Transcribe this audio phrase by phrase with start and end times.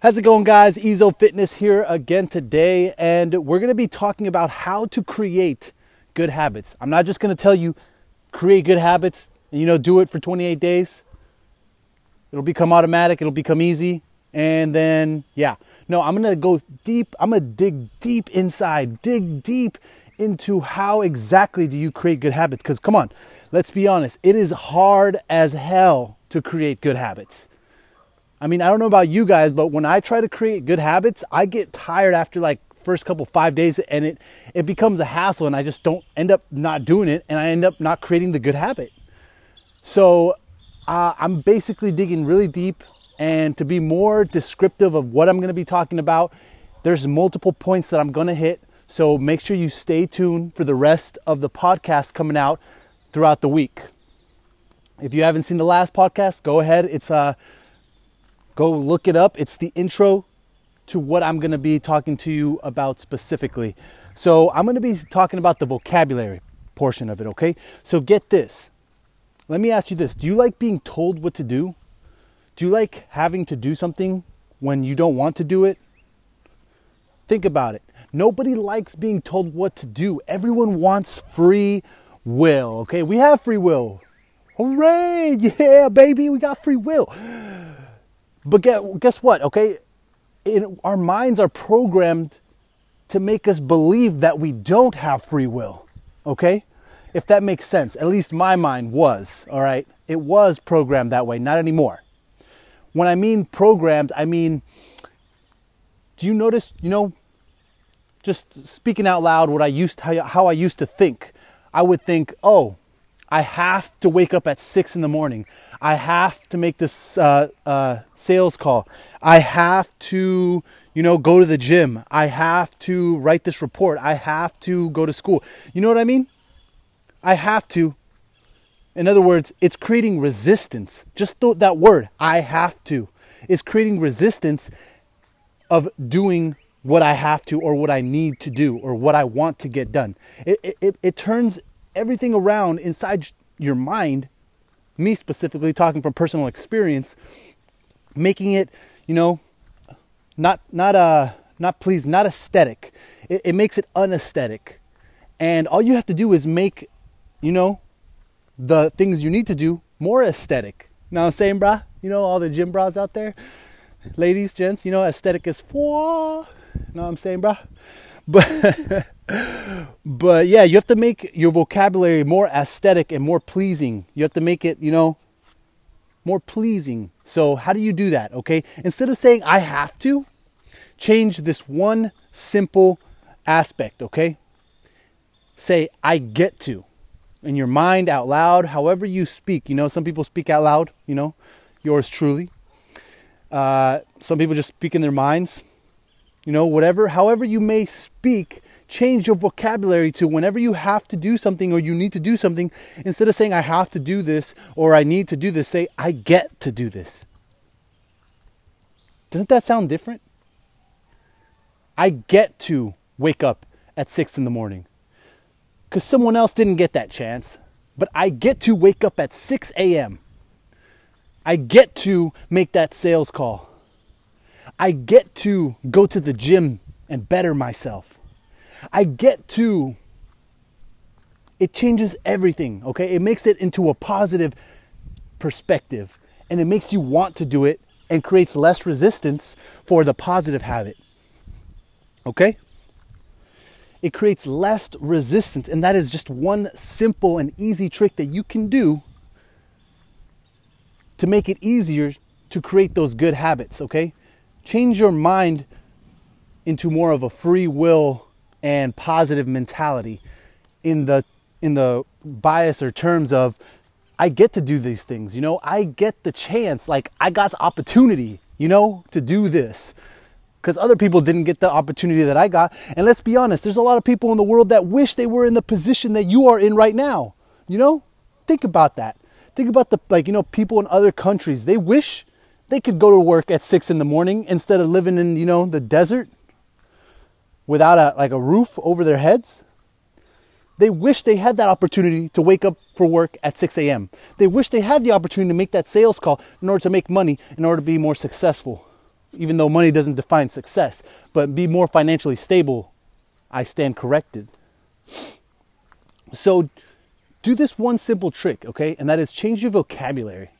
[0.00, 0.78] How's it going, guys?
[0.78, 5.72] Ezo Fitness here again today, and we're to be talking about how to create
[6.14, 6.76] good habits.
[6.80, 7.74] I'm not just to tell you
[8.30, 11.02] create good habits and you know do it for 28 days.
[12.30, 15.56] It'll become automatic, it'll become easy, and then yeah.
[15.88, 17.16] No, I'm to go deep.
[17.18, 19.78] I'm to dig deep inside, dig deep
[20.16, 23.10] into how exactly do you create good habits cuz come on,
[23.50, 24.20] let's be honest.
[24.22, 27.48] It is hard as hell to create good habits
[28.40, 30.78] I mean, I don't know about you guys, but when I try to create good
[30.78, 34.18] habits, I get tired after like first couple five days and it
[34.54, 37.48] it becomes a hassle and I just don't end up not doing it and I
[37.48, 38.92] end up not creating the good habit.
[39.82, 40.34] So
[40.86, 42.84] uh, I'm basically digging really deep
[43.18, 46.32] and to be more descriptive of what I'm going to be talking about,
[46.84, 48.62] there's multiple points that I'm going to hit.
[48.86, 52.60] So make sure you stay tuned for the rest of the podcast coming out
[53.12, 53.82] throughout the week.
[55.02, 56.84] If you haven't seen the last podcast, go ahead.
[56.86, 57.34] It's uh
[58.58, 59.38] Go look it up.
[59.38, 60.24] It's the intro
[60.86, 63.76] to what I'm going to be talking to you about specifically.
[64.16, 66.40] So, I'm going to be talking about the vocabulary
[66.74, 67.54] portion of it, okay?
[67.84, 68.72] So, get this.
[69.46, 71.76] Let me ask you this Do you like being told what to do?
[72.56, 74.24] Do you like having to do something
[74.58, 75.78] when you don't want to do it?
[77.28, 77.82] Think about it.
[78.12, 80.20] Nobody likes being told what to do.
[80.26, 81.84] Everyone wants free
[82.24, 83.04] will, okay?
[83.04, 84.02] We have free will.
[84.56, 85.36] Hooray!
[85.60, 87.14] Yeah, baby, we got free will.
[88.48, 88.62] But
[89.00, 89.42] guess what?
[89.42, 89.78] Okay,
[90.82, 92.38] our minds are programmed
[93.08, 95.86] to make us believe that we don't have free will.
[96.24, 96.64] Okay,
[97.12, 97.94] if that makes sense.
[97.96, 99.46] At least my mind was.
[99.50, 101.38] All right, it was programmed that way.
[101.38, 102.02] Not anymore.
[102.92, 104.62] When I mean programmed, I mean.
[106.16, 106.72] Do you notice?
[106.80, 107.12] You know,
[108.22, 111.32] just speaking out loud, what I used how, how I used to think.
[111.72, 112.76] I would think, oh,
[113.28, 115.44] I have to wake up at six in the morning.
[115.80, 118.88] I have to make this uh, uh, sales call.
[119.22, 120.62] I have to,
[120.94, 122.02] you know, go to the gym.
[122.10, 123.98] I have to write this report.
[124.00, 125.42] I have to go to school.
[125.72, 126.26] You know what I mean?
[127.22, 127.94] I have to.
[128.96, 131.06] In other words, it's creating resistance.
[131.14, 133.08] Just th- that word, I have to,
[133.48, 134.70] is creating resistance
[135.70, 139.22] of doing what I have to or what I need to do or what I
[139.22, 140.16] want to get done.
[140.44, 141.60] It, it, it turns
[141.94, 143.28] everything around inside
[143.58, 144.28] your mind
[144.98, 147.16] me specifically talking from personal experience,
[148.14, 148.68] making it,
[149.06, 149.40] you know,
[150.36, 152.92] not not uh not please, not aesthetic.
[153.28, 154.80] It, it makes it unaesthetic.
[155.40, 156.88] And all you have to do is make,
[157.40, 157.80] you know,
[158.58, 160.90] the things you need to do more aesthetic.
[161.10, 161.60] Now I'm saying?
[162.02, 163.34] You know, all the gym bras out there,
[164.16, 166.46] ladies, gents, you know, aesthetic is for.
[166.74, 167.58] You know what I'm saying, brah?
[168.26, 169.06] But
[170.06, 174.06] but yeah, you have to make your vocabulary more aesthetic and more pleasing.
[174.14, 175.16] You have to make it, you know,
[176.24, 177.10] more pleasing.
[177.24, 178.32] So, how do you do that?
[178.32, 180.26] Okay, instead of saying I have to,
[180.96, 182.98] change this one simple
[183.46, 184.02] aspect.
[184.02, 184.36] Okay,
[185.56, 186.84] say I get to
[187.42, 189.68] in your mind out loud, however you speak.
[189.68, 191.34] You know, some people speak out loud, you know,
[191.82, 192.50] yours truly.
[193.50, 195.64] Uh, some people just speak in their minds
[196.48, 201.16] you know, whatever, however you may speak, change your vocabulary to whenever you have to
[201.16, 202.70] do something or you need to do something,
[203.04, 205.88] instead of saying, I have to do this or I need to do this, say,
[205.96, 207.24] I get to do this.
[209.30, 210.22] Doesn't that sound different?
[211.96, 213.66] I get to wake up
[213.96, 214.86] at six in the morning
[215.88, 217.58] because someone else didn't get that chance,
[217.96, 220.18] but I get to wake up at 6 a.m.
[221.46, 223.68] I get to make that sales call.
[224.78, 228.17] I get to go to the gym and better myself.
[228.92, 229.96] I get to,
[231.58, 233.14] it changes everything, okay?
[233.14, 234.54] It makes it into a positive
[235.38, 236.18] perspective
[236.50, 237.80] and it makes you want to do it
[238.10, 240.96] and creates less resistance for the positive habit,
[242.24, 242.56] okay?
[244.00, 248.44] It creates less resistance, and that is just one simple and easy trick that you
[248.44, 249.02] can do
[251.18, 252.12] to make it easier
[252.50, 254.12] to create those good habits, okay?
[254.68, 255.64] change your mind
[256.66, 258.27] into more of a free will
[258.62, 260.20] and positive mentality
[260.82, 261.24] in the
[261.60, 263.58] in the bias or terms of
[264.18, 267.52] I get to do these things, you know, I get the chance, like I got
[267.52, 269.94] the opportunity, you know, to do this.
[270.60, 272.72] Because other people didn't get the opportunity that I got.
[272.96, 275.26] And let's be honest, there's a lot of people in the world that wish they
[275.26, 277.34] were in the position that you are in right now.
[277.68, 278.02] You know?
[278.44, 279.16] Think about that.
[279.54, 281.64] Think about the like, you know, people in other countries.
[281.64, 282.26] They wish
[282.68, 285.46] they could go to work at six in the morning instead of living in, you
[285.46, 286.28] know, the desert
[287.68, 289.62] without a like a roof over their heads.
[290.78, 294.10] They wish they had that opportunity to wake up for work at 6 a.m.
[294.38, 297.10] They wish they had the opportunity to make that sales call in order to make
[297.10, 298.84] money, in order to be more successful.
[299.36, 302.92] even though money doesn't define success, but be more financially stable,
[303.50, 304.48] I stand corrected.
[306.32, 306.68] So
[307.42, 308.96] do this one simple trick, okay?
[308.98, 310.50] And that is change your vocabulary.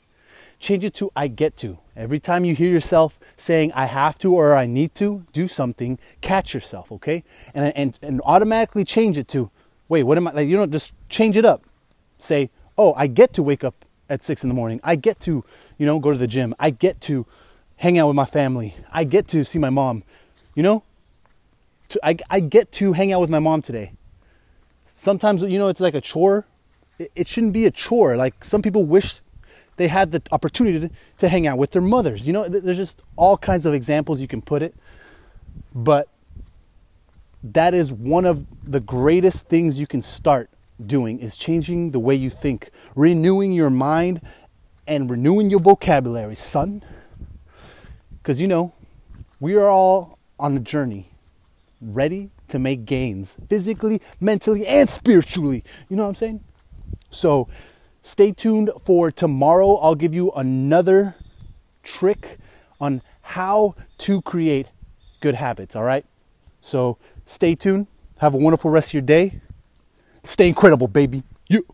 [0.58, 1.78] Change it to I get to.
[1.96, 5.98] Every time you hear yourself saying I have to or I need to do something,
[6.20, 7.24] catch yourself, okay?
[7.54, 9.50] And and and automatically change it to
[9.88, 11.62] wait, what am I like you don't just change it up.
[12.18, 14.80] Say, "Oh, I get to wake up at 6 in the morning.
[14.82, 15.44] I get to,
[15.76, 16.54] you know, go to the gym.
[16.58, 17.26] I get to
[17.76, 18.74] hang out with my family.
[18.92, 20.02] I get to see my mom.
[20.54, 20.82] You know?
[21.90, 23.92] To, I, I get to hang out with my mom today.
[24.84, 26.44] Sometimes, you know, it's like a chore.
[26.98, 28.16] It, it shouldn't be a chore.
[28.16, 29.20] Like some people wish
[29.78, 32.26] they had the opportunity to, to hang out with their mothers.
[32.26, 34.74] You know, there's just all kinds of examples you can put it.
[35.74, 36.08] But
[37.42, 40.50] that is one of the greatest things you can start
[40.84, 44.20] doing is changing the way you think, renewing your mind
[44.86, 46.82] and renewing your vocabulary, son.
[48.18, 48.72] Because you know,
[49.40, 51.08] we are all on a journey,
[51.80, 55.62] ready to make gains physically, mentally, and spiritually.
[55.88, 56.40] You know what I'm saying?
[57.10, 57.48] So
[58.08, 59.76] stay tuned for tomorrow.
[59.76, 61.14] I'll give you another
[61.82, 62.38] trick
[62.80, 64.66] on how to create
[65.20, 66.04] good habits, all right?
[66.60, 66.96] So
[67.26, 67.86] stay tuned.
[68.18, 69.40] Have a wonderful rest of your day.
[70.24, 71.22] Stay incredible, baby.
[71.48, 71.66] You.